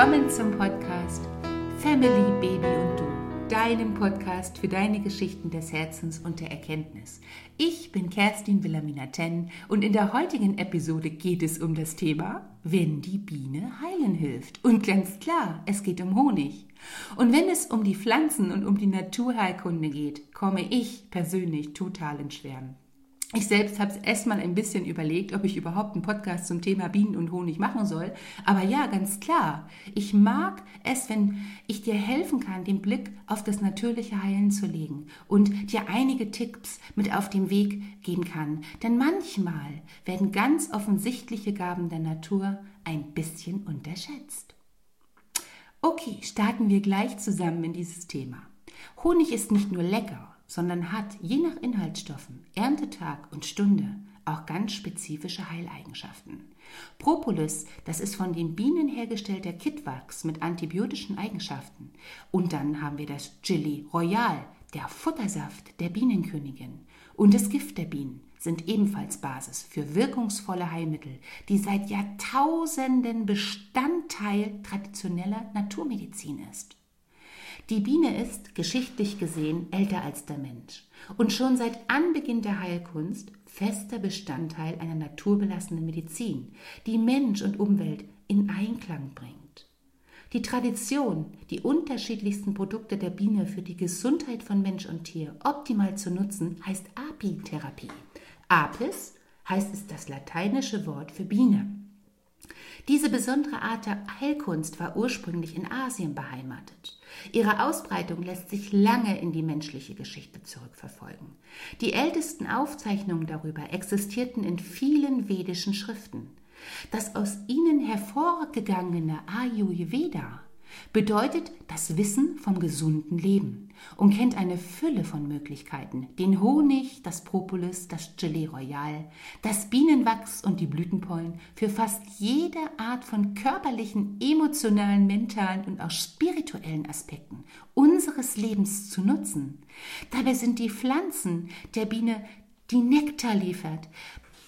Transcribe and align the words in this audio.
Willkommen 0.00 0.30
zum 0.30 0.52
Podcast 0.52 1.28
Family, 1.80 2.32
Baby 2.40 2.56
und 2.56 2.98
Du, 2.98 3.54
deinem 3.54 3.92
Podcast 3.92 4.56
für 4.56 4.66
deine 4.66 4.98
Geschichten 5.00 5.50
des 5.50 5.74
Herzens 5.74 6.20
und 6.20 6.40
der 6.40 6.50
Erkenntnis. 6.50 7.20
Ich 7.58 7.92
bin 7.92 8.08
Kerstin 8.08 8.64
Wilhelmina 8.64 9.08
Ten 9.08 9.50
und 9.68 9.84
in 9.84 9.92
der 9.92 10.14
heutigen 10.14 10.56
Episode 10.56 11.10
geht 11.10 11.42
es 11.42 11.58
um 11.58 11.74
das 11.74 11.96
Thema, 11.96 12.48
wenn 12.64 13.02
die 13.02 13.18
Biene 13.18 13.72
heilen 13.82 14.14
hilft. 14.14 14.64
Und 14.64 14.86
ganz 14.86 15.18
klar, 15.20 15.62
es 15.66 15.82
geht 15.82 16.00
um 16.00 16.16
Honig. 16.16 16.66
Und 17.16 17.34
wenn 17.34 17.50
es 17.50 17.66
um 17.66 17.84
die 17.84 17.94
Pflanzen 17.94 18.52
und 18.52 18.64
um 18.64 18.78
die 18.78 18.86
Naturheilkunde 18.86 19.90
geht, 19.90 20.32
komme 20.32 20.62
ich 20.62 21.10
persönlich 21.10 21.74
total 21.74 22.20
ins 22.20 22.36
Schwärmen. 22.36 22.79
Ich 23.32 23.46
selbst 23.46 23.78
habe 23.78 23.92
es 23.92 23.96
erstmal 23.98 24.40
ein 24.40 24.56
bisschen 24.56 24.84
überlegt, 24.84 25.32
ob 25.32 25.44
ich 25.44 25.56
überhaupt 25.56 25.94
einen 25.94 26.02
Podcast 26.02 26.48
zum 26.48 26.62
Thema 26.62 26.88
Bienen 26.88 27.14
und 27.14 27.30
Honig 27.30 27.60
machen 27.60 27.86
soll. 27.86 28.12
Aber 28.44 28.62
ja, 28.62 28.88
ganz 28.88 29.20
klar. 29.20 29.68
Ich 29.94 30.12
mag 30.12 30.64
es, 30.82 31.08
wenn 31.08 31.36
ich 31.68 31.82
dir 31.82 31.94
helfen 31.94 32.40
kann, 32.40 32.64
den 32.64 32.82
Blick 32.82 33.12
auf 33.28 33.44
das 33.44 33.60
natürliche 33.60 34.20
Heilen 34.20 34.50
zu 34.50 34.66
legen 34.66 35.06
und 35.28 35.70
dir 35.70 35.88
einige 35.88 36.32
Tipps 36.32 36.80
mit 36.96 37.14
auf 37.14 37.30
den 37.30 37.50
Weg 37.50 38.02
geben 38.02 38.24
kann. 38.24 38.64
Denn 38.82 38.98
manchmal 38.98 39.80
werden 40.04 40.32
ganz 40.32 40.72
offensichtliche 40.72 41.52
Gaben 41.52 41.88
der 41.88 42.00
Natur 42.00 42.58
ein 42.82 43.12
bisschen 43.12 43.62
unterschätzt. 43.62 44.56
Okay, 45.82 46.18
starten 46.22 46.68
wir 46.68 46.80
gleich 46.80 47.18
zusammen 47.18 47.62
in 47.62 47.74
dieses 47.74 48.08
Thema. 48.08 48.42
Honig 49.04 49.32
ist 49.32 49.52
nicht 49.52 49.70
nur 49.70 49.84
lecker 49.84 50.29
sondern 50.50 50.90
hat 50.90 51.16
je 51.22 51.36
nach 51.36 51.56
Inhaltsstoffen, 51.62 52.44
Erntetag 52.56 53.28
und 53.30 53.46
Stunde 53.46 53.94
auch 54.24 54.46
ganz 54.46 54.72
spezifische 54.72 55.48
Heileigenschaften. 55.48 56.40
Propolis, 56.98 57.66
das 57.84 58.00
ist 58.00 58.16
von 58.16 58.32
den 58.32 58.56
Bienen 58.56 58.88
hergestellter 58.88 59.52
Kittwachs 59.52 60.24
mit 60.24 60.42
antibiotischen 60.42 61.18
Eigenschaften. 61.18 61.92
Und 62.32 62.52
dann 62.52 62.82
haben 62.82 62.98
wir 62.98 63.06
das 63.06 63.40
Chili 63.42 63.86
Royal, 63.92 64.44
der 64.74 64.88
Futtersaft 64.88 65.78
der 65.78 65.88
Bienenkönigin. 65.88 66.80
Und 67.14 67.32
das 67.32 67.48
Gift 67.48 67.78
der 67.78 67.84
Bienen 67.84 68.20
sind 68.36 68.66
ebenfalls 68.66 69.18
Basis 69.18 69.62
für 69.62 69.94
wirkungsvolle 69.94 70.72
Heilmittel, 70.72 71.20
die 71.48 71.58
seit 71.58 71.90
Jahrtausenden 71.90 73.24
Bestandteil 73.24 74.60
traditioneller 74.64 75.48
Naturmedizin 75.54 76.40
ist. 76.50 76.79
Die 77.70 77.78
Biene 77.78 78.20
ist, 78.20 78.56
geschichtlich 78.56 79.20
gesehen, 79.20 79.68
älter 79.70 80.02
als 80.02 80.26
der 80.26 80.38
Mensch 80.38 80.88
und 81.16 81.32
schon 81.32 81.56
seit 81.56 81.78
Anbeginn 81.88 82.42
der 82.42 82.60
Heilkunst 82.60 83.30
fester 83.46 84.00
Bestandteil 84.00 84.76
einer 84.80 84.96
naturbelassenen 84.96 85.86
Medizin, 85.86 86.52
die 86.86 86.98
Mensch 86.98 87.42
und 87.42 87.60
Umwelt 87.60 88.04
in 88.26 88.50
Einklang 88.50 89.12
bringt. 89.14 89.68
Die 90.32 90.42
Tradition, 90.42 91.26
die 91.50 91.60
unterschiedlichsten 91.60 92.54
Produkte 92.54 92.96
der 92.96 93.10
Biene 93.10 93.46
für 93.46 93.62
die 93.62 93.76
Gesundheit 93.76 94.42
von 94.42 94.62
Mensch 94.62 94.86
und 94.86 95.04
Tier 95.04 95.36
optimal 95.44 95.96
zu 95.96 96.10
nutzen, 96.10 96.56
heißt 96.66 96.86
Apitherapie. 96.96 97.92
Apis 98.48 99.14
heißt 99.48 99.72
es 99.72 99.86
das 99.86 100.08
lateinische 100.08 100.86
Wort 100.86 101.12
für 101.12 101.24
Biene. 101.24 101.79
Diese 102.88 103.10
besondere 103.10 103.62
Art 103.62 103.86
der 103.86 104.04
Heilkunst 104.20 104.80
war 104.80 104.96
ursprünglich 104.96 105.56
in 105.56 105.70
Asien 105.70 106.14
beheimatet. 106.14 106.98
Ihre 107.32 107.64
Ausbreitung 107.64 108.22
lässt 108.22 108.50
sich 108.50 108.72
lange 108.72 109.20
in 109.20 109.32
die 109.32 109.42
menschliche 109.42 109.94
Geschichte 109.94 110.42
zurückverfolgen. 110.42 111.26
Die 111.80 111.92
ältesten 111.92 112.46
Aufzeichnungen 112.46 113.26
darüber 113.26 113.72
existierten 113.72 114.44
in 114.44 114.58
vielen 114.58 115.28
vedischen 115.28 115.74
Schriften. 115.74 116.30
Das 116.90 117.16
aus 117.16 117.38
ihnen 117.48 117.80
hervorgegangene 117.80 119.20
Ayurveda 119.26 120.42
bedeutet 120.92 121.50
das 121.68 121.96
Wissen 121.96 122.38
vom 122.38 122.60
gesunden 122.60 123.18
Leben 123.18 123.69
und 123.96 124.16
kennt 124.16 124.36
eine 124.36 124.58
Fülle 124.58 125.04
von 125.04 125.26
Möglichkeiten. 125.26 126.08
Den 126.18 126.40
Honig, 126.40 127.02
das 127.02 127.24
Propolis, 127.24 127.88
das 127.88 128.16
Gelee 128.16 128.46
Royal, 128.46 129.10
das 129.42 129.70
Bienenwachs 129.70 130.44
und 130.44 130.60
die 130.60 130.66
Blütenpollen 130.66 131.34
für 131.54 131.68
fast 131.68 132.02
jede 132.18 132.60
Art 132.78 133.04
von 133.04 133.34
körperlichen, 133.34 134.18
emotionalen, 134.20 135.06
mentalen 135.06 135.64
und 135.64 135.80
auch 135.80 135.90
spirituellen 135.90 136.88
Aspekten 136.88 137.44
unseres 137.74 138.36
Lebens 138.36 138.90
zu 138.90 139.02
nutzen. 139.02 139.62
Dabei 140.10 140.34
sind 140.34 140.58
die 140.58 140.70
Pflanzen 140.70 141.48
der 141.74 141.86
Biene 141.86 142.24
die 142.70 142.80
Nektar 142.80 143.34
liefert, 143.34 143.88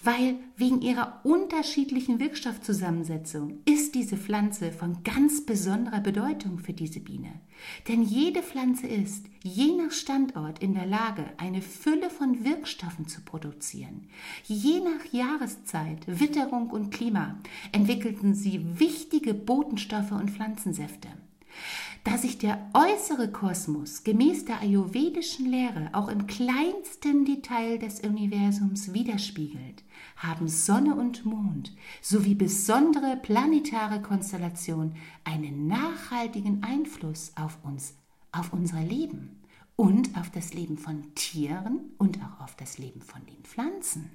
weil 0.03 0.37
wegen 0.57 0.81
ihrer 0.83 1.21
unterschiedlichen 1.25 2.19
Wirkstoffzusammensetzung 2.19 3.61
ist 3.65 3.95
diese 3.95 4.17
Pflanze 4.17 4.73
von 4.73 5.03
ganz 5.05 5.47
besonderer 5.47 6.01
Bedeutung 6.01 6.59
für 6.59 6.73
diese 6.73 7.01
Biene. 7.01 7.41
Denn 7.87 8.03
jede 8.03 8.43
Pflanze 8.43 8.89
ist, 8.89 9.27
je 9.45 9.73
nach 9.77 9.93
Standort, 9.93 10.59
in 10.59 10.75
der 10.75 10.87
Lage, 10.87 11.25
eine 11.37 11.63
Fülle 11.63 12.11
von 12.11 12.45
Wirkstoffen 12.45 13.07
zu 13.07 13.21
produzieren. 13.21 14.09
Je 14.45 14.81
nach 14.81 15.13
Jahreszeit, 15.13 16.01
Witterung 16.07 16.71
und 16.71 16.91
Klima 16.91 17.39
entwickelten 17.71 18.35
sie 18.35 18.81
wichtige 18.81 19.35
Botenstoffe 19.35 20.13
und 20.13 20.31
Pflanzensäfte. 20.31 21.09
Da 22.05 22.19
sich 22.19 22.39
der 22.39 22.69
äußere 22.75 23.31
Kosmos 23.31 24.03
gemäß 24.03 24.45
der 24.45 24.61
ayurvedischen 24.61 25.47
Lehre 25.47 25.91
auch 25.93 26.09
im 26.09 26.27
kleinsten 26.27 27.25
Detail 27.25 27.79
des 27.79 28.01
Universums 28.01 28.93
widerspiegelt, 28.93 29.85
haben 30.17 30.49
Sonne 30.49 30.95
und 30.95 31.25
Mond 31.25 31.75
sowie 32.01 32.35
besondere 32.35 33.17
planetare 33.17 34.01
Konstellationen 34.03 34.97
einen 35.25 35.67
nachhaltigen 35.67 36.63
Einfluss 36.63 37.33
auf 37.37 37.59
uns, 37.63 37.95
auf 38.31 38.53
unser 38.53 38.81
Leben 38.81 39.43
und 39.77 40.17
auf 40.17 40.31
das 40.31 40.55
Leben 40.55 40.79
von 40.79 41.15
Tieren 41.15 41.93
und 41.99 42.19
auch 42.23 42.45
auf 42.45 42.57
das 42.57 42.79
Leben 42.79 43.01
von 43.03 43.25
den 43.27 43.43
Pflanzen. 43.43 44.11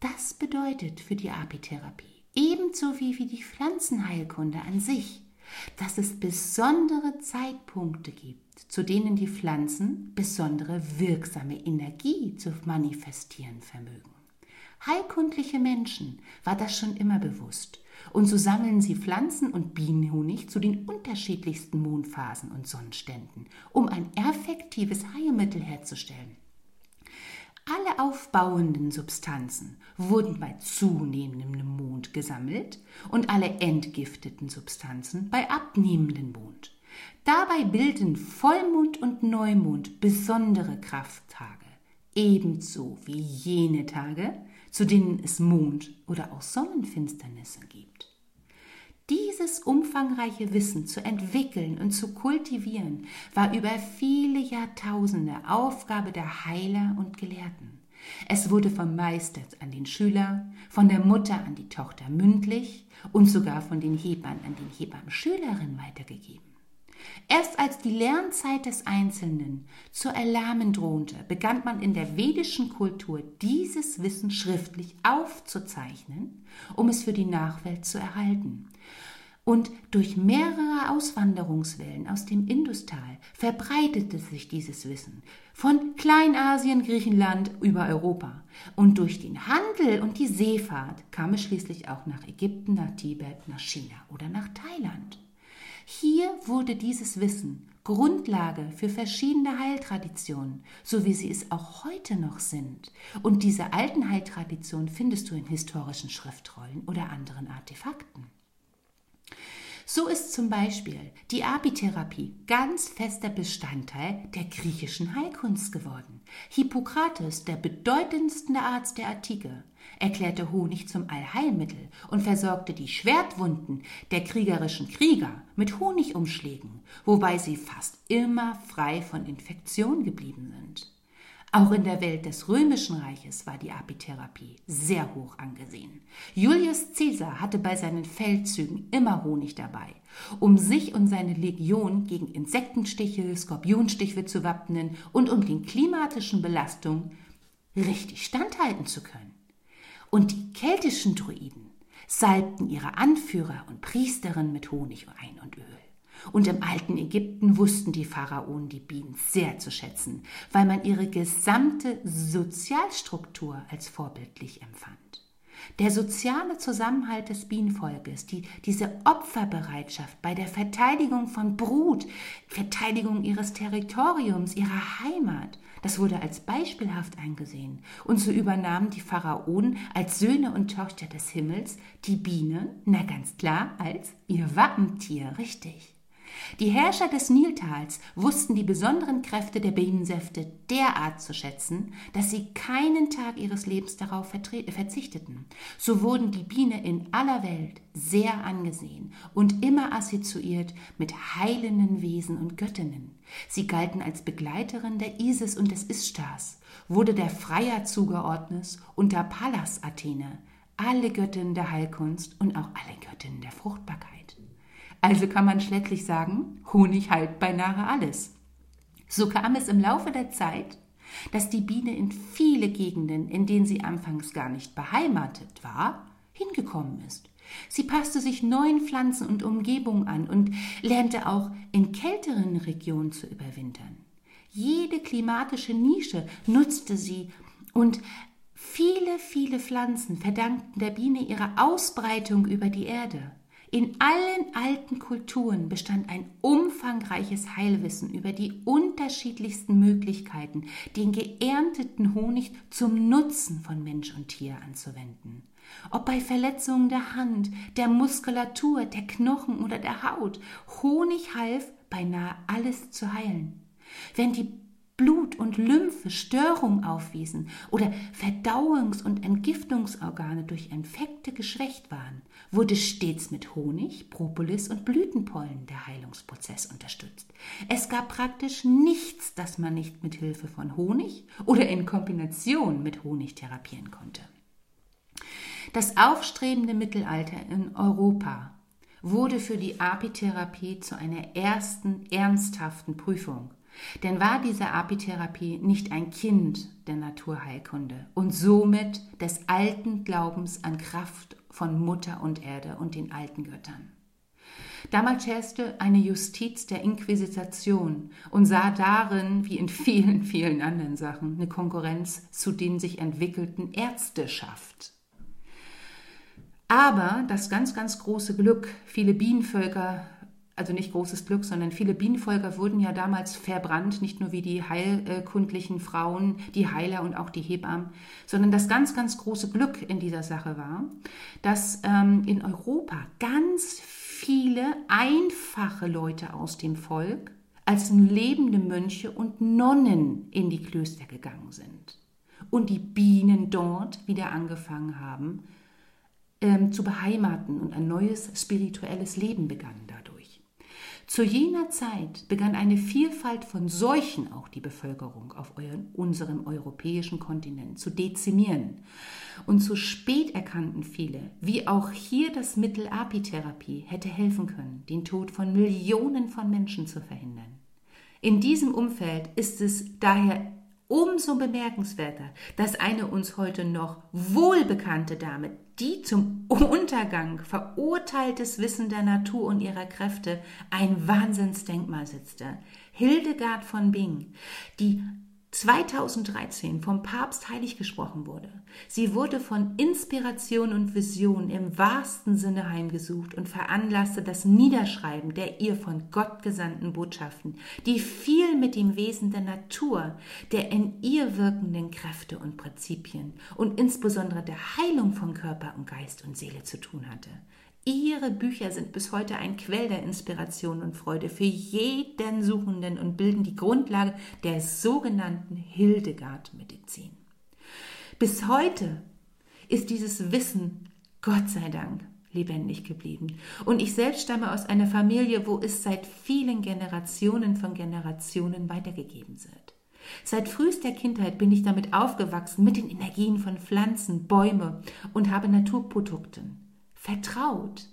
Das 0.00 0.34
bedeutet 0.34 1.00
für 1.00 1.16
die 1.16 1.30
Apitherapie, 1.30 2.22
ebenso 2.34 2.98
wie 3.00 3.14
für 3.14 3.24
die 3.24 3.42
Pflanzenheilkunde 3.42 4.60
an 4.60 4.80
sich, 4.80 5.22
dass 5.76 5.96
es 5.96 6.18
besondere 6.18 7.18
Zeitpunkte 7.20 8.10
gibt, 8.10 8.58
zu 8.70 8.82
denen 8.82 9.16
die 9.16 9.28
Pflanzen 9.28 10.12
besondere 10.14 10.82
wirksame 10.98 11.56
Energie 11.64 12.36
zu 12.36 12.52
manifestieren 12.64 13.62
vermögen. 13.62 14.15
Heilkundliche 14.86 15.58
Menschen 15.58 16.20
war 16.44 16.54
das 16.54 16.78
schon 16.78 16.96
immer 16.96 17.18
bewusst, 17.18 17.80
und 18.12 18.26
so 18.26 18.36
sammeln 18.36 18.80
sie 18.80 18.94
Pflanzen 18.94 19.50
und 19.50 19.74
Bienenhonig 19.74 20.48
zu 20.48 20.60
den 20.60 20.84
unterschiedlichsten 20.84 21.82
Mondphasen 21.82 22.52
und 22.52 22.68
Sonnenständen, 22.68 23.46
um 23.72 23.88
ein 23.88 24.10
effektives 24.14 25.04
Heilmittel 25.12 25.60
herzustellen. 25.60 26.36
Alle 27.68 27.98
aufbauenden 27.98 28.92
Substanzen 28.92 29.78
wurden 29.96 30.38
bei 30.38 30.54
zunehmendem 30.60 31.66
Mond 31.66 32.14
gesammelt 32.14 32.78
und 33.08 33.28
alle 33.28 33.58
entgifteten 33.58 34.48
Substanzen 34.48 35.30
bei 35.30 35.50
abnehmendem 35.50 36.30
Mond. 36.30 36.76
Dabei 37.24 37.64
bilden 37.64 38.14
Vollmond 38.14 39.02
und 39.02 39.24
Neumond 39.24 40.00
besondere 40.00 40.80
Krafttage, 40.80 41.66
ebenso 42.14 42.98
wie 43.04 43.18
jene 43.18 43.84
Tage, 43.84 44.32
zu 44.76 44.84
denen 44.84 45.22
es 45.24 45.40
Mond- 45.40 45.90
oder 46.06 46.30
auch 46.34 46.42
Sonnenfinsternisse 46.42 47.60
gibt. 47.60 48.14
Dieses 49.08 49.60
umfangreiche 49.60 50.52
Wissen 50.52 50.86
zu 50.86 51.02
entwickeln 51.02 51.78
und 51.78 51.92
zu 51.92 52.12
kultivieren, 52.12 53.06
war 53.32 53.56
über 53.56 53.70
viele 53.70 54.38
Jahrtausende 54.38 55.32
Aufgabe 55.48 56.12
der 56.12 56.44
Heiler 56.44 56.94
und 56.98 57.16
Gelehrten. 57.16 57.78
Es 58.28 58.50
wurde 58.50 58.68
vom 58.68 58.94
Meister 58.94 59.40
an 59.60 59.70
den 59.70 59.86
Schüler, 59.86 60.46
von 60.68 60.90
der 60.90 61.00
Mutter 61.00 61.42
an 61.42 61.54
die 61.54 61.70
Tochter 61.70 62.10
mündlich 62.10 62.86
und 63.12 63.30
sogar 63.30 63.62
von 63.62 63.80
den 63.80 63.96
Hebammen 63.96 64.44
an 64.44 64.56
den 64.56 64.68
Hebammenschülerinnen 64.68 65.78
weitergegeben. 65.78 66.55
Erst 67.28 67.58
als 67.58 67.78
die 67.78 67.90
Lernzeit 67.90 68.66
des 68.66 68.86
Einzelnen 68.86 69.66
zu 69.90 70.08
erlahmen 70.08 70.72
drohte, 70.72 71.16
begann 71.26 71.62
man 71.64 71.80
in 71.80 71.92
der 71.92 72.16
vedischen 72.16 72.68
Kultur 72.68 73.22
dieses 73.42 74.02
Wissen 74.02 74.30
schriftlich 74.30 74.94
aufzuzeichnen, 75.02 76.44
um 76.76 76.88
es 76.88 77.02
für 77.02 77.12
die 77.12 77.24
Nachwelt 77.24 77.84
zu 77.84 77.98
erhalten. 77.98 78.68
Und 79.48 79.70
durch 79.92 80.16
mehrere 80.16 80.90
Auswanderungswellen 80.90 82.08
aus 82.08 82.26
dem 82.26 82.48
Industal 82.48 83.18
verbreitete 83.32 84.18
sich 84.18 84.48
dieses 84.48 84.88
Wissen 84.88 85.22
von 85.52 85.94
Kleinasien, 85.96 86.82
Griechenland 86.82 87.52
über 87.60 87.86
Europa. 87.86 88.42
Und 88.74 88.98
durch 88.98 89.20
den 89.20 89.46
Handel 89.46 90.02
und 90.02 90.18
die 90.18 90.26
Seefahrt 90.26 91.12
kam 91.12 91.34
es 91.34 91.42
schließlich 91.42 91.88
auch 91.88 92.06
nach 92.06 92.26
Ägypten, 92.26 92.74
nach 92.74 92.96
Tibet, 92.96 93.46
nach 93.46 93.60
China 93.60 93.94
oder 94.12 94.28
nach 94.28 94.48
Thailand. 94.48 95.18
Hier 95.88 96.34
wurde 96.44 96.74
dieses 96.74 97.20
Wissen 97.20 97.68
Grundlage 97.84 98.72
für 98.76 98.88
verschiedene 98.88 99.60
Heiltraditionen, 99.60 100.64
so 100.82 101.04
wie 101.04 101.14
sie 101.14 101.30
es 101.30 101.52
auch 101.52 101.84
heute 101.84 102.16
noch 102.16 102.40
sind. 102.40 102.90
Und 103.22 103.44
diese 103.44 103.72
alten 103.72 104.10
Heiltraditionen 104.10 104.88
findest 104.88 105.30
du 105.30 105.36
in 105.36 105.46
historischen 105.46 106.10
Schriftrollen 106.10 106.82
oder 106.88 107.10
anderen 107.10 107.46
Artefakten. 107.46 108.26
So 109.86 110.08
ist 110.08 110.32
zum 110.32 110.50
Beispiel 110.50 111.12
die 111.30 111.44
Apitherapie 111.44 112.34
ganz 112.48 112.88
fester 112.88 113.28
Bestandteil 113.28 114.28
der 114.34 114.42
griechischen 114.42 115.14
Heilkunst 115.14 115.70
geworden. 115.70 116.20
Hippokrates, 116.48 117.44
der 117.44 117.54
bedeutendste 117.54 118.58
Arzt 118.58 118.98
der 118.98 119.06
Antike, 119.06 119.62
erklärte 119.98 120.52
Honig 120.52 120.88
zum 120.88 121.08
Allheilmittel 121.08 121.88
und 122.08 122.20
versorgte 122.20 122.72
die 122.72 122.88
Schwertwunden 122.88 123.82
der 124.10 124.24
kriegerischen 124.24 124.88
Krieger 124.88 125.42
mit 125.56 125.80
Honigumschlägen, 125.80 126.80
wobei 127.04 127.38
sie 127.38 127.56
fast 127.56 127.98
immer 128.08 128.54
frei 128.66 129.02
von 129.02 129.26
Infektion 129.26 130.04
geblieben 130.04 130.52
sind. 130.58 130.92
Auch 131.52 131.72
in 131.72 131.84
der 131.84 132.02
Welt 132.02 132.26
des 132.26 132.48
römischen 132.48 132.96
Reiches 132.96 133.46
war 133.46 133.56
die 133.56 133.70
Apitherapie 133.70 134.56
sehr 134.66 135.14
hoch 135.14 135.38
angesehen. 135.38 136.02
Julius 136.34 136.92
Caesar 136.94 137.40
hatte 137.40 137.58
bei 137.58 137.76
seinen 137.76 138.04
Feldzügen 138.04 138.88
immer 138.90 139.24
Honig 139.24 139.54
dabei, 139.54 139.94
um 140.38 140.58
sich 140.58 140.94
und 140.94 141.06
seine 141.08 141.32
Legion 141.32 142.06
gegen 142.06 142.26
Insektenstiche, 142.26 143.34
Skorpionstiche 143.34 144.26
zu 144.26 144.44
wappnen 144.44 144.96
und 145.12 145.30
um 145.30 145.46
den 145.46 145.64
klimatischen 145.64 146.42
Belastungen 146.42 147.12
richtig 147.74 148.26
standhalten 148.26 148.84
zu 148.84 149.02
können. 149.02 149.25
Und 150.16 150.32
die 150.32 150.50
keltischen 150.54 151.14
Druiden 151.14 151.72
salbten 152.06 152.70
ihre 152.70 152.96
Anführer 152.96 153.66
und 153.68 153.82
Priesterinnen 153.82 154.50
mit 154.50 154.72
Honig 154.72 155.06
ein 155.20 155.38
und 155.42 155.58
Öl. 155.58 155.64
Und 156.32 156.46
im 156.46 156.62
alten 156.62 156.96
Ägypten 156.96 157.58
wussten 157.58 157.92
die 157.92 158.06
Pharaonen 158.06 158.70
die 158.70 158.80
Bienen 158.80 159.14
sehr 159.28 159.58
zu 159.58 159.70
schätzen, 159.70 160.22
weil 160.52 160.64
man 160.64 160.84
ihre 160.84 161.06
gesamte 161.06 162.00
Sozialstruktur 162.02 163.62
als 163.68 163.90
vorbildlich 163.90 164.62
empfand. 164.62 164.96
Der 165.78 165.90
soziale 165.90 166.56
Zusammenhalt 166.56 167.28
des 167.28 167.46
Bienenvolkes, 167.46 168.24
die, 168.24 168.48
diese 168.64 168.98
Opferbereitschaft 169.04 170.22
bei 170.22 170.34
der 170.34 170.46
Verteidigung 170.46 171.28
von 171.28 171.58
Brut, 171.58 172.06
Verteidigung 172.48 173.22
ihres 173.22 173.52
Territoriums, 173.52 174.56
ihrer 174.56 175.00
Heimat, 175.00 175.58
das 175.82 175.98
wurde 175.98 176.20
als 176.20 176.40
beispielhaft 176.40 177.18
eingesehen. 177.18 177.80
Und 178.04 178.18
so 178.18 178.30
übernahmen 178.30 178.90
die 178.90 179.00
Pharaonen 179.00 179.78
als 179.94 180.18
Söhne 180.18 180.52
und 180.52 180.74
Töchter 180.74 181.06
des 181.06 181.30
Himmels 181.30 181.78
die 182.04 182.16
Biene, 182.16 182.74
na 182.84 183.02
ganz 183.02 183.36
klar, 183.36 183.74
als 183.78 184.12
ihr 184.26 184.54
Wappentier, 184.56 185.34
richtig. 185.38 185.95
Die 186.60 186.70
Herrscher 186.70 187.08
des 187.08 187.30
Niltals 187.30 188.00
wussten 188.14 188.54
die 188.54 188.62
besonderen 188.62 189.22
Kräfte 189.22 189.60
der 189.60 189.70
Bienensäfte 189.70 190.46
derart 190.70 191.20
zu 191.20 191.34
schätzen, 191.34 191.94
dass 192.12 192.30
sie 192.30 192.52
keinen 192.54 193.10
Tag 193.10 193.38
ihres 193.38 193.66
Lebens 193.66 193.96
darauf 193.96 194.28
verzichteten. 194.30 195.46
So 195.78 196.02
wurden 196.02 196.30
die 196.30 196.42
Biene 196.42 196.84
in 196.84 197.08
aller 197.12 197.42
Welt 197.42 197.80
sehr 197.94 198.44
angesehen 198.44 199.12
und 199.34 199.64
immer 199.64 199.92
assoziiert 199.92 200.74
mit 200.98 201.14
heilenden 201.36 202.02
Wesen 202.02 202.36
und 202.38 202.56
Göttinnen. 202.56 203.16
Sie 203.48 203.66
galten 203.66 204.02
als 204.02 204.22
Begleiterin 204.22 204.98
der 204.98 205.20
Isis 205.20 205.56
und 205.56 205.70
des 205.70 205.84
Ishtars, 205.84 206.58
wurde 206.88 207.14
der 207.14 207.30
Freier 207.30 207.84
zugeordnet 207.84 208.78
unter 208.94 209.24
Pallas 209.24 209.82
Athene, 209.82 210.38
alle 210.76 211.10
Göttinnen 211.10 211.54
der 211.54 211.70
Heilkunst 211.70 212.36
und 212.38 212.56
auch 212.56 212.68
alle 212.74 212.96
Göttinnen 213.00 213.40
der 213.40 213.52
Fruchtbarkeit. 213.52 214.36
Also 215.06 215.28
kann 215.28 215.44
man 215.44 215.60
schlechtlich 215.60 216.04
sagen, 216.04 216.60
Honig 216.72 217.10
heilt 217.10 217.38
beinahe 217.38 217.86
alles. 217.86 218.34
So 219.08 219.28
kam 219.28 219.54
es 219.54 219.68
im 219.68 219.78
Laufe 219.78 220.10
der 220.10 220.32
Zeit, 220.32 220.78
dass 221.30 221.48
die 221.48 221.60
Biene 221.60 221.96
in 221.96 222.10
viele 222.10 222.68
Gegenden, 222.68 223.28
in 223.28 223.46
denen 223.46 223.66
sie 223.66 223.84
anfangs 223.84 224.32
gar 224.32 224.48
nicht 224.48 224.74
beheimatet 224.74 225.62
war, 225.62 226.08
hingekommen 226.32 227.04
ist. 227.06 227.30
Sie 227.68 227.84
passte 227.84 228.20
sich 228.20 228.42
neuen 228.42 228.80
Pflanzen 228.80 229.28
und 229.28 229.44
Umgebungen 229.44 230.08
an 230.08 230.28
und 230.28 230.52
lernte 230.82 231.28
auch 231.28 231.52
in 231.70 231.92
kälteren 231.92 232.56
Regionen 232.56 233.12
zu 233.12 233.28
überwintern. 233.28 233.98
Jede 234.50 234.98
klimatische 234.98 235.72
Nische 235.72 236.26
nutzte 236.48 236.96
sie 236.96 237.30
und 237.72 238.00
viele, 238.54 239.20
viele 239.20 239.60
Pflanzen 239.60 240.16
verdankten 240.16 240.80
der 240.80 240.90
Biene 240.90 241.20
ihre 241.20 241.50
Ausbreitung 241.58 242.46
über 242.46 242.70
die 242.70 242.86
Erde. 242.86 243.30
In 243.76 243.94
allen 243.98 244.54
alten 244.54 244.98
Kulturen 244.98 245.68
bestand 245.68 246.08
ein 246.08 246.30
umfangreiches 246.40 247.58
Heilwissen 247.58 248.10
über 248.14 248.32
die 248.32 248.62
unterschiedlichsten 248.64 249.78
Möglichkeiten, 249.78 250.64
den 250.96 251.12
geernteten 251.12 252.14
Honig 252.14 252.52
zum 252.70 253.10
Nutzen 253.10 253.60
von 253.60 253.84
Mensch 253.84 254.14
und 254.16 254.28
Tier 254.28 254.56
anzuwenden. 254.64 255.42
Ob 255.90 256.06
bei 256.06 256.20
Verletzungen 256.20 256.88
der 256.88 257.16
Hand, 257.16 257.50
der 257.76 257.88
Muskulatur, 257.88 258.86
der 258.86 259.06
Knochen 259.06 259.62
oder 259.62 259.76
der 259.76 260.02
Haut, 260.02 260.40
Honig 260.80 261.34
half, 261.34 261.70
beinahe 261.90 262.34
alles 262.46 262.90
zu 262.92 263.12
heilen. 263.12 263.60
Wenn 264.14 264.32
die 264.32 264.54
Blut 264.96 265.36
und 265.36 265.58
Lymphe 265.58 266.08
Störungen 266.08 266.82
aufwiesen 266.84 267.50
oder 267.70 267.92
Verdauungs- 268.18 269.02
und 269.02 269.24
Entgiftungsorgane 269.24 270.44
durch 270.44 270.70
Infekte 270.70 271.32
geschwächt 271.32 271.90
waren, 271.90 272.22
wurde 272.50 272.76
stets 272.76 273.30
mit 273.30 273.54
Honig, 273.54 274.08
Propolis 274.08 274.68
und 274.68 274.86
Blütenpollen 274.86 275.66
der 275.66 275.86
Heilungsprozess 275.86 276.66
unterstützt. 276.66 277.30
Es 277.68 277.90
gab 277.90 278.08
praktisch 278.08 278.64
nichts, 278.64 279.34
das 279.34 279.58
man 279.58 279.74
nicht 279.74 280.02
mit 280.02 280.14
Hilfe 280.14 280.48
von 280.48 280.78
Honig 280.78 281.24
oder 281.44 281.68
in 281.68 281.84
Kombination 281.84 282.82
mit 282.82 283.04
Honig 283.04 283.34
therapieren 283.34 283.90
konnte. 283.90 284.22
Das 285.74 285.98
aufstrebende 285.98 286.72
Mittelalter 286.72 287.44
in 287.50 287.76
Europa 287.76 288.54
wurde 289.02 289.40
für 289.40 289.58
die 289.58 289.78
Apitherapie 289.78 290.80
zu 290.80 290.96
einer 290.96 291.36
ersten 291.36 292.06
ernsthaften 292.10 292.96
Prüfung 292.96 293.50
denn 294.02 294.20
war 294.20 294.40
diese 294.40 294.70
Apitherapie 294.70 295.58
nicht 295.58 295.92
ein 295.92 296.10
Kind 296.10 296.68
der 296.86 296.96
Naturheilkunde 296.96 298.06
und 298.14 298.32
somit 298.32 299.00
des 299.20 299.48
alten 299.48 300.04
Glaubens 300.04 300.64
an 300.64 300.78
Kraft 300.78 301.36
von 301.50 301.78
Mutter 301.78 302.20
und 302.22 302.44
Erde 302.44 302.76
und 302.78 302.94
den 302.94 303.12
alten 303.12 303.44
Göttern? 303.44 303.92
Damals 304.90 305.26
herrschte 305.26 305.80
eine 305.80 305.98
Justiz 305.98 306.66
der 306.66 306.82
Inquisition 306.82 308.10
und 308.30 308.46
sah 308.46 308.70
darin, 308.70 309.46
wie 309.46 309.58
in 309.58 309.68
vielen, 309.68 310.22
vielen 310.22 310.62
anderen 310.62 310.96
Sachen, 310.96 311.34
eine 311.34 311.48
Konkurrenz 311.48 312.30
zu 312.30 312.52
den 312.52 312.78
sich 312.78 312.98
entwickelten 312.98 313.72
Ärzteschaft. 313.72 314.92
Aber 316.68 317.24
das 317.28 317.48
ganz, 317.48 317.74
ganz 317.74 317.98
große 318.00 318.36
Glück, 318.36 318.68
viele 318.86 319.14
Bienenvölker 319.14 320.04
also 320.56 320.72
nicht 320.72 320.92
großes 320.92 321.26
Glück, 321.26 321.44
sondern 321.44 321.70
viele 321.70 321.94
Bienenvolker 321.94 322.56
wurden 322.56 322.80
ja 322.80 322.92
damals 322.92 323.36
verbrannt, 323.36 324.00
nicht 324.00 324.20
nur 324.20 324.32
wie 324.32 324.40
die 324.40 324.62
heilkundlichen 324.62 325.80
Frauen, 325.80 326.36
die 326.54 326.66
Heiler 326.66 327.02
und 327.02 327.14
auch 327.14 327.28
die 327.28 327.42
Hebammen, 327.42 327.90
sondern 328.24 328.50
das 328.50 328.66
ganz, 328.66 328.94
ganz 328.94 329.18
große 329.18 329.50
Glück 329.50 329.88
in 329.88 330.00
dieser 330.00 330.22
Sache 330.22 330.56
war, 330.56 330.84
dass 331.42 331.82
ähm, 331.84 332.22
in 332.26 332.42
Europa 332.42 332.96
ganz 333.18 333.80
viele 333.82 334.64
einfache 334.88 335.86
Leute 335.86 336.32
aus 336.32 336.56
dem 336.56 336.74
Volk 336.74 337.32
als 337.66 337.90
lebende 337.90 338.58
Mönche 338.58 339.10
und 339.10 339.42
Nonnen 339.42 340.30
in 340.30 340.48
die 340.48 340.62
Klöster 340.62 341.04
gegangen 341.04 341.50
sind 341.52 341.98
und 342.48 342.70
die 342.70 342.78
Bienen 342.78 343.50
dort 343.50 344.06
wieder 344.08 344.32
angefangen 344.32 345.00
haben 345.00 345.44
ähm, 346.40 346.72
zu 346.72 346.84
beheimaten 346.84 347.60
und 347.60 347.74
ein 347.74 347.88
neues 347.88 348.30
spirituelles 348.34 349.16
Leben 349.16 349.48
begann 349.48 349.74
dadurch. 349.86 350.05
Zu 351.06 351.22
jener 351.22 351.70
Zeit 351.70 352.26
begann 352.26 352.56
eine 352.56 352.76
Vielfalt 352.76 353.44
von 353.44 353.68
Seuchen 353.68 354.32
auch 354.32 354.48
die 354.48 354.60
Bevölkerung 354.60 355.32
auf 355.32 355.52
euren, 355.56 355.88
unserem 355.94 356.46
europäischen 356.46 357.20
Kontinent 357.20 357.78
zu 357.78 357.90
dezimieren. 357.90 358.78
Und 359.46 359.60
zu 359.60 359.76
spät 359.76 360.34
erkannten 360.34 360.82
viele, 360.82 361.30
wie 361.40 361.68
auch 361.68 361.90
hier 361.92 362.32
das 362.32 362.56
Mittel 362.56 362.88
Apitherapie 362.88 363.84
hätte 363.86 364.08
helfen 364.08 364.48
können, 364.48 364.82
den 364.88 365.04
Tod 365.04 365.30
von 365.30 365.52
Millionen 365.52 366.28
von 366.28 366.50
Menschen 366.50 366.88
zu 366.88 367.00
verhindern. 367.00 367.54
In 368.20 368.40
diesem 368.40 368.74
Umfeld 368.74 369.30
ist 369.36 369.60
es 369.60 370.00
daher 370.00 370.55
umso 370.88 371.36
bemerkenswerter, 371.36 372.30
dass 372.56 372.74
eine 372.76 373.06
uns 373.06 373.36
heute 373.36 373.64
noch 373.64 374.02
wohlbekannte 374.12 375.16
Dame 375.16 375.50
die 375.78 376.02
zum 376.02 376.46
Untergang 376.48 377.40
verurteiltes 377.40 378.58
Wissen 378.58 378.88
der 378.88 379.02
Natur 379.02 379.44
und 379.44 379.60
ihrer 379.60 379.84
Kräfte 379.84 380.40
ein 380.70 381.06
Wahnsinnsdenkmal 381.06 382.06
setzte. 382.06 382.58
Hildegard 382.92 383.64
von 383.64 383.92
Bing, 383.92 384.32
die 384.80 385.02
2013 385.56 386.82
vom 386.82 387.02
Papst 387.02 387.48
heilig 387.48 387.78
gesprochen 387.78 388.26
wurde. 388.26 388.50
Sie 388.88 389.14
wurde 389.14 389.40
von 389.40 389.74
Inspiration 389.78 390.74
und 390.74 390.94
Vision 390.94 391.48
im 391.48 391.78
wahrsten 391.78 392.36
Sinne 392.36 392.68
heimgesucht 392.68 393.34
und 393.34 393.48
veranlasste 393.48 394.20
das 394.20 394.44
Niederschreiben 394.44 395.32
der 395.32 395.62
ihr 395.62 395.74
von 395.74 396.10
Gott 396.10 396.42
gesandten 396.42 396.92
Botschaften, 396.92 397.56
die 397.86 398.00
viel 398.00 398.54
mit 398.54 398.74
dem 398.74 398.96
Wesen 398.96 399.30
der 399.30 399.40
Natur, 399.40 400.18
der 400.52 400.70
in 400.72 401.02
ihr 401.02 401.38
wirkenden 401.38 401.90
Kräfte 401.90 402.38
und 402.38 402.58
Prinzipien 402.58 403.32
und 403.56 403.80
insbesondere 403.80 404.42
der 404.42 404.76
Heilung 404.76 405.14
von 405.14 405.32
Körper 405.32 405.72
und 405.78 405.86
Geist 405.86 406.22
und 406.26 406.36
Seele 406.36 406.64
zu 406.64 406.78
tun 406.78 407.08
hatte. 407.08 407.30
Ihre 407.88 408.32
Bücher 408.32 408.72
sind 408.72 408.90
bis 408.90 409.12
heute 409.12 409.36
ein 409.36 409.56
Quell 409.56 409.86
der 409.86 410.02
Inspiration 410.02 410.82
und 410.82 410.96
Freude 410.96 411.28
für 411.28 411.44
jeden 411.44 412.42
Suchenden 412.42 412.98
und 412.98 413.16
bilden 413.16 413.44
die 413.44 413.54
Grundlage 413.54 414.14
der 414.42 414.60
sogenannten 414.60 415.54
Hildegard-Medizin. 415.54 417.12
Bis 418.18 418.48
heute 418.48 419.02
ist 419.68 419.88
dieses 419.90 420.32
Wissen, 420.32 420.88
Gott 421.22 421.48
sei 421.48 421.68
Dank, 421.68 422.04
lebendig 422.32 422.82
geblieben. 422.82 423.38
Und 423.64 423.80
ich 423.80 423.94
selbst 423.94 424.22
stamme 424.22 424.52
aus 424.52 424.66
einer 424.66 424.88
Familie, 424.88 425.46
wo 425.46 425.60
es 425.60 425.84
seit 425.84 426.06
vielen 426.06 426.62
Generationen 426.62 427.54
von 427.54 427.72
Generationen 427.72 428.68
weitergegeben 428.68 429.36
wird. 429.44 429.74
Seit 430.24 430.48
frühester 430.48 430.90
Kindheit 430.90 431.38
bin 431.38 431.52
ich 431.52 431.62
damit 431.62 431.92
aufgewachsen, 431.92 432.64
mit 432.64 432.78
den 432.78 432.90
Energien 432.90 433.38
von 433.38 433.58
Pflanzen, 433.58 434.26
Bäume 434.26 434.82
und 435.12 435.30
habe 435.30 435.46
Naturprodukten 435.46 436.65
vertraut. 437.06 437.86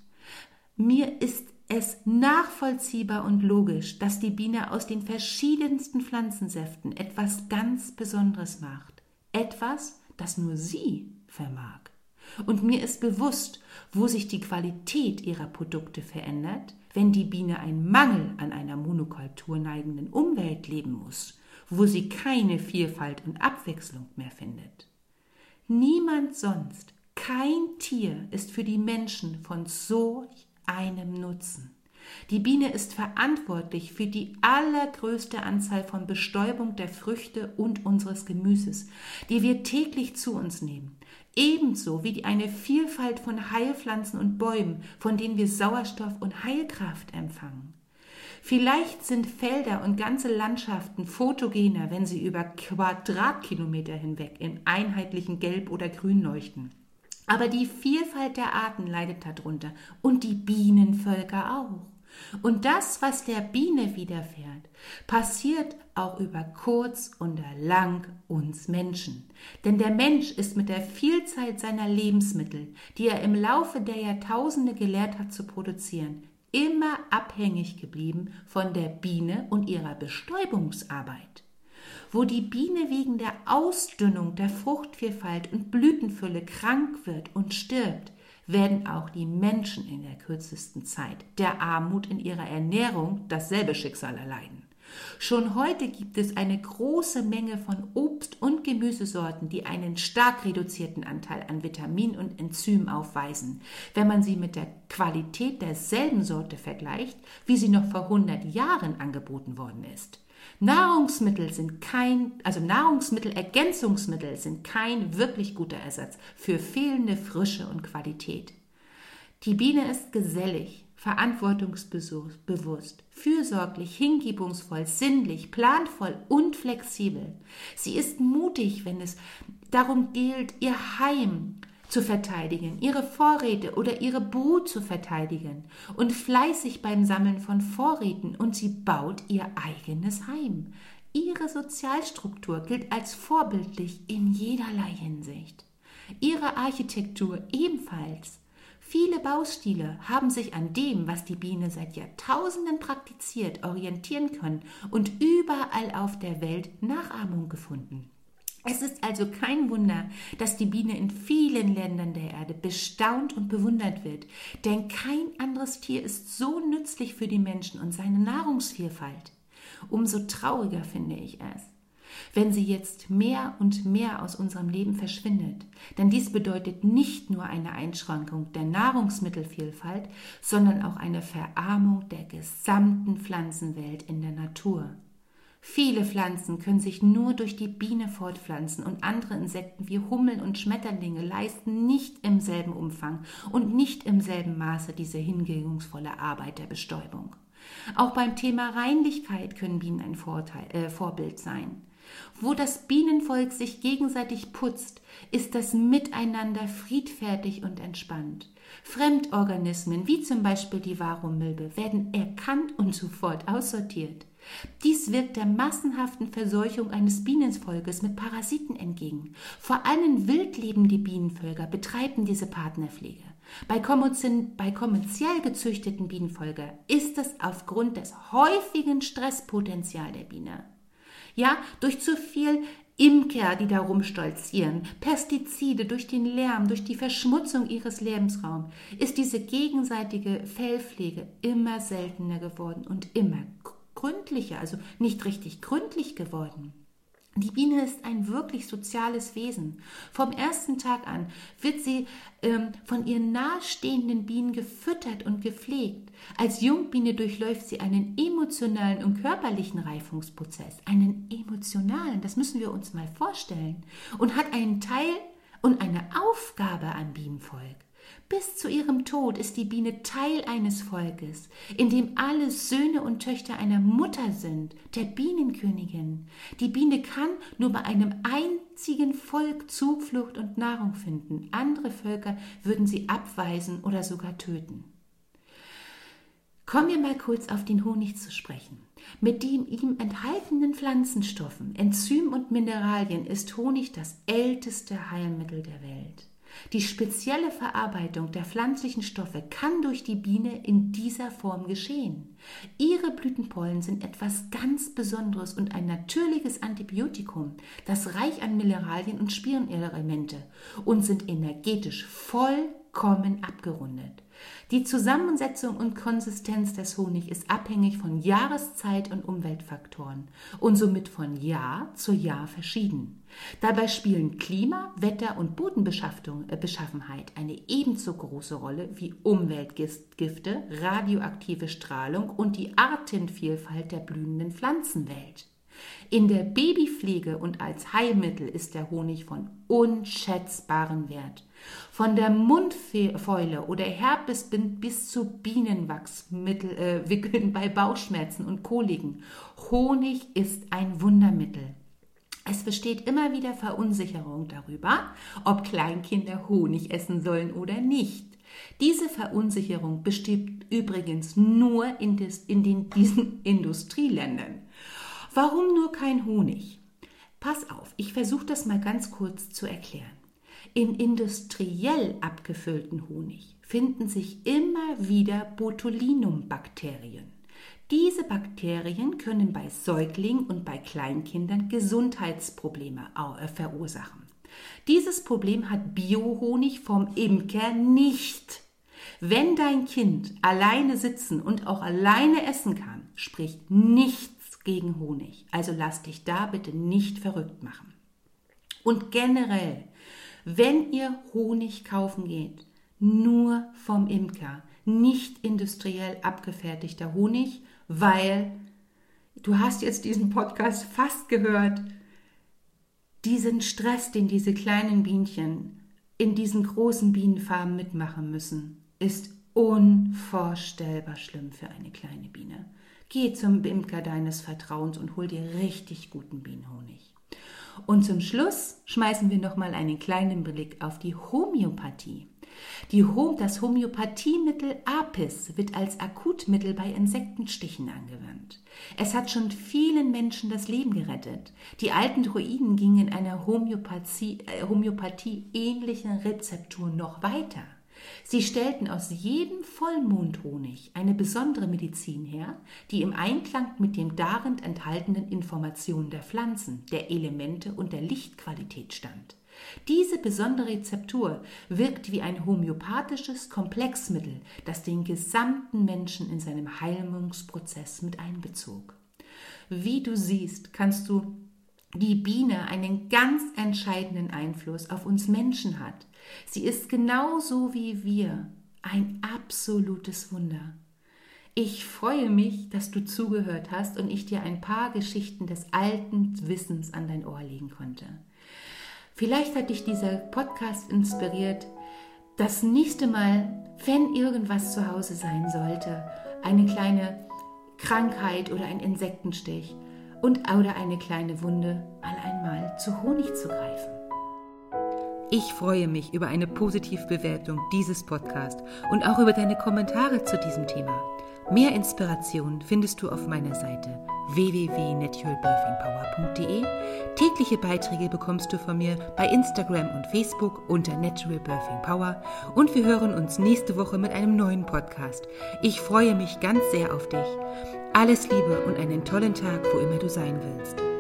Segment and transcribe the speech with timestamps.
[0.75, 7.91] Mir ist es nachvollziehbar und logisch, dass die Biene aus den verschiedensten Pflanzensäften etwas ganz
[7.91, 9.03] Besonderes macht.
[9.31, 11.79] Etwas, das nur sie vermag.
[12.47, 17.89] Und mir ist bewusst, wo sich die Qualität ihrer Produkte verändert, wenn die Biene einen
[17.91, 21.39] Mangel an einer Monokultur neigenden Umwelt leben muss,
[21.69, 24.87] wo sie keine Vielfalt und Abwechslung mehr findet.
[25.67, 26.92] Niemand sonst
[27.23, 30.25] kein Tier ist für die Menschen von so
[30.65, 31.73] einem Nutzen.
[32.29, 38.89] Die Biene ist verantwortlich für die allergrößte Anzahl von Bestäubung der Früchte und unseres Gemüses,
[39.29, 40.97] die wir täglich zu uns nehmen,
[41.33, 47.73] ebenso wie eine Vielfalt von Heilpflanzen und Bäumen, von denen wir Sauerstoff und Heilkraft empfangen.
[48.41, 55.71] Vielleicht sind Felder und ganze Landschaften fotogener, wenn sie über Quadratkilometer hinweg in einheitlichen Gelb
[55.71, 56.82] oder Grün leuchten.
[57.25, 61.93] Aber die Vielfalt der Arten leidet darunter und die Bienenvölker auch.
[62.41, 64.69] Und das, was der Biene widerfährt,
[65.07, 69.29] passiert auch über kurz und lang uns Menschen.
[69.65, 74.73] Denn der Mensch ist mit der Vielzahl seiner Lebensmittel, die er im Laufe der Jahrtausende
[74.73, 81.42] gelehrt hat zu produzieren, immer abhängig geblieben von der Biene und ihrer Bestäubungsarbeit
[82.13, 88.11] wo die Biene wegen der Ausdünnung der Fruchtvielfalt und Blütenfülle krank wird und stirbt,
[88.45, 94.15] werden auch die Menschen in der kürzesten Zeit der Armut in ihrer Ernährung dasselbe Schicksal
[94.15, 94.61] erleiden.
[95.17, 101.03] Schon heute gibt es eine große Menge von Obst- und Gemüsesorten, die einen stark reduzierten
[101.03, 103.61] Anteil an Vitamin und Enzym aufweisen,
[103.95, 107.17] wenn man sie mit der Qualität derselben Sorte vergleicht,
[107.47, 110.19] wie sie noch vor 100 Jahren angeboten worden ist.
[110.59, 118.53] Nahrungsmittel sind kein, also Nahrungsmittelergänzungsmittel sind kein wirklich guter Ersatz für fehlende Frische und Qualität.
[119.43, 127.35] Die Biene ist gesellig, verantwortungsbewusst, fürsorglich, hingebungsvoll, sinnlich, planvoll und flexibel.
[127.75, 129.17] Sie ist mutig, wenn es
[129.69, 131.55] darum gilt, ihr Heim
[131.93, 138.35] zu verteidigen, ihre Vorräte oder ihre Brut zu verteidigen und fleißig beim Sammeln von Vorräten
[138.35, 140.73] und sie baut ihr eigenes Heim.
[141.13, 145.65] Ihre Sozialstruktur gilt als vorbildlich in jederlei Hinsicht.
[146.19, 148.39] Ihre Architektur ebenfalls.
[148.79, 155.11] Viele Baustile haben sich an dem, was die Biene seit Jahrtausenden praktiziert, orientieren können und
[155.21, 158.09] überall auf der Welt Nachahmung gefunden.
[158.65, 160.05] Es ist also kein Wunder,
[160.37, 164.25] dass die Biene in vielen Ländern der Erde bestaunt und bewundert wird,
[164.63, 169.33] denn kein anderes Tier ist so nützlich für die Menschen und seine Nahrungsvielfalt.
[169.89, 171.63] Umso trauriger finde ich es,
[172.33, 175.65] wenn sie jetzt mehr und mehr aus unserem Leben verschwindet.
[175.97, 180.07] Denn dies bedeutet nicht nur eine Einschränkung der Nahrungsmittelvielfalt,
[180.41, 184.95] sondern auch eine Verarmung der gesamten Pflanzenwelt in der Natur.
[185.65, 190.59] Viele Pflanzen können sich nur durch die Biene fortpflanzen und andere Insekten wie Hummeln und
[190.59, 196.65] Schmetterlinge leisten nicht im selben Umfang und nicht im selben Maße diese hingebungsvolle Arbeit der
[196.65, 197.37] Bestäubung.
[197.95, 201.81] Auch beim Thema Reinlichkeit können Bienen ein Vorteil, äh, Vorbild sein.
[202.41, 205.01] Wo das Bienenvolk sich gegenseitig putzt,
[205.31, 208.51] ist das Miteinander friedfertig und entspannt.
[208.83, 214.25] Fremdorganismen wie zum Beispiel die Varummilbe werden erkannt und sofort aussortiert.
[214.83, 219.33] Dies wirkt der massenhaften Verseuchung eines Bienenvolkes mit Parasiten entgegen.
[219.59, 223.23] Vor allem wildlebende Bienenvölker betreiben diese Partnerpflege.
[223.67, 230.65] Bei, kommerziell gezüchteten Bienenvölkern ist es aufgrund des häufigen Stresspotenzials der Biene.
[231.35, 232.63] Ja, durch zu viel
[232.95, 239.39] Imker, die darum stolzieren, Pestizide durch den Lärm, durch die Verschmutzung ihres Lebensraums, ist diese
[239.39, 243.43] gegenseitige Fellpflege immer seltener geworden und immer
[244.03, 246.73] gründlicher, also nicht richtig gründlich geworden.
[247.35, 249.81] Die Biene ist ein wirklich soziales Wesen.
[250.11, 251.27] Vom ersten Tag an
[251.61, 252.05] wird sie
[252.43, 256.11] ähm, von ihren nahestehenden Bienen gefüttert und gepflegt.
[256.37, 260.77] Als Jungbiene durchläuft sie einen emotionalen und körperlichen Reifungsprozess.
[260.85, 263.83] Einen emotionalen, das müssen wir uns mal vorstellen.
[264.19, 265.15] Und hat einen Teil
[265.61, 267.77] und eine Aufgabe am Bienenvolk.
[268.29, 273.21] Bis zu ihrem Tod ist die Biene Teil eines Volkes, in dem alle Söhne und
[273.21, 276.27] Töchter einer Mutter sind, der Bienenkönigin.
[276.59, 281.49] Die Biene kann nur bei einem einzigen Volk Zuflucht und Nahrung finden.
[281.51, 284.85] Andere Völker würden sie abweisen oder sogar töten.
[286.65, 288.79] Kommen wir mal kurz auf den Honig zu sprechen.
[289.21, 296.27] Mit den ihm enthaltenen Pflanzenstoffen, Enzymen und Mineralien ist Honig das älteste Heilmittel der Welt.
[296.71, 302.35] Die spezielle Verarbeitung der pflanzlichen Stoffe kann durch die Biene in dieser Form geschehen.
[302.77, 307.55] Ihre Blütenpollen sind etwas ganz Besonderes und ein natürliches Antibiotikum,
[307.85, 310.37] das reich an Mineralien und Spurenelemente
[310.85, 314.22] und sind energetisch vollkommen abgerundet.
[314.71, 320.27] Die Zusammensetzung und Konsistenz des Honig ist abhängig von Jahreszeit und Umweltfaktoren
[320.59, 323.23] und somit von Jahr zu Jahr verschieden.
[323.61, 332.29] Dabei spielen Klima, Wetter und Bodenbeschaffenheit äh, eine ebenso große Rolle wie Umweltgifte, radioaktive Strahlung
[332.29, 335.47] und die Artenvielfalt der blühenden Pflanzenwelt.
[336.09, 341.43] In der Babypflege und als Heilmittel ist der Honig von unschätzbarem Wert.
[341.91, 349.23] Von der Mundfäule oder Herpes bis zu Bienenwachswickeln äh, bei Bauchschmerzen und Koliken.
[349.69, 351.75] Honig ist ein Wundermittel.
[352.45, 355.13] Es besteht immer wieder Verunsicherung darüber,
[355.45, 358.37] ob Kleinkinder Honig essen sollen oder nicht.
[358.81, 364.61] Diese Verunsicherung besteht übrigens nur in, des, in den, diesen Industrieländern.
[365.33, 366.79] Warum nur kein Honig?
[367.39, 370.11] Pass auf, ich versuche das mal ganz kurz zu erklären.
[370.75, 377.31] In industriell abgefüllten Honig finden sich immer wieder Botulinum-Bakterien.
[377.91, 383.07] Diese Bakterien können bei Säuglingen und bei Kleinkindern Gesundheitsprobleme
[383.39, 384.23] äh, verursachen.
[384.87, 388.61] Dieses Problem hat Biohonig vom Imker nicht.
[389.19, 395.45] Wenn dein Kind alleine sitzen und auch alleine essen kann, spricht nichts gegen Honig.
[395.51, 397.93] Also lass dich da bitte nicht verrückt machen.
[398.83, 399.83] Und generell
[400.45, 402.65] wenn ihr Honig kaufen geht,
[402.99, 408.51] nur vom Imker, nicht industriell abgefertigter Honig, weil
[409.41, 411.81] du hast jetzt diesen Podcast fast gehört,
[413.25, 415.79] diesen Stress, den diese kleinen Bienchen
[416.17, 422.65] in diesen großen Bienenfarmen mitmachen müssen, ist unvorstellbar schlimm für eine kleine Biene.
[423.09, 427.12] Geh zum Imker deines Vertrauens und hol dir richtig guten Bienenhonig.
[427.85, 432.27] Und zum Schluss schmeißen wir noch mal einen kleinen Blick auf die Homöopathie.
[432.91, 438.59] Die Hom das Homöopathiemittel Apis wird als Akutmittel bei Insektenstichen angewandt.
[438.97, 441.51] Es hat schon vielen Menschen das Leben gerettet.
[441.81, 447.63] Die alten Druiden gingen in einer Homöopathie, äh, Homöopathie ähnlichen Rezeptur noch weiter.
[448.23, 452.57] Sie stellten aus jedem Vollmondhonig eine besondere Medizin her,
[452.91, 458.93] die im Einklang mit den darin enthaltenen Informationen der Pflanzen, der Elemente und der Lichtqualität
[458.93, 459.35] stand.
[459.87, 468.01] Diese besondere Rezeptur wirkt wie ein homöopathisches Komplexmittel, das den gesamten Menschen in seinem Heilungsprozess
[468.01, 468.95] mit einbezog.
[469.69, 471.35] Wie du siehst, kannst du
[471.95, 476.07] die Biene einen ganz entscheidenden Einfluss auf uns Menschen hat.
[476.45, 478.47] Sie ist genauso wie wir
[478.81, 480.73] ein absolutes Wunder.
[481.55, 486.33] Ich freue mich, dass du zugehört hast und ich dir ein paar Geschichten des alten
[486.47, 488.05] Wissens an dein Ohr legen konnte.
[489.15, 491.67] Vielleicht hat dich dieser Podcast inspiriert,
[492.37, 496.03] das nächste Mal, wenn irgendwas zu Hause sein sollte,
[496.41, 497.23] eine kleine
[497.77, 499.75] Krankheit oder ein Insektenstich
[500.23, 503.91] und oder eine kleine Wunde, mal einmal zu Honig zu greifen.
[505.29, 510.65] Ich freue mich über eine Positivbewertung dieses Podcasts und auch über deine Kommentare zu diesem
[510.65, 510.97] Thema.
[511.51, 516.63] Mehr Inspiration findest du auf meiner Seite www.naturalbirthingpower.de.
[517.15, 522.23] Tägliche Beiträge bekommst du von mir bei Instagram und Facebook unter Natural Birthing Power
[522.55, 525.27] und wir hören uns nächste Woche mit einem neuen Podcast.
[525.61, 527.27] Ich freue mich ganz sehr auf dich.
[527.95, 530.92] Alles Liebe und einen tollen Tag, wo immer du sein willst.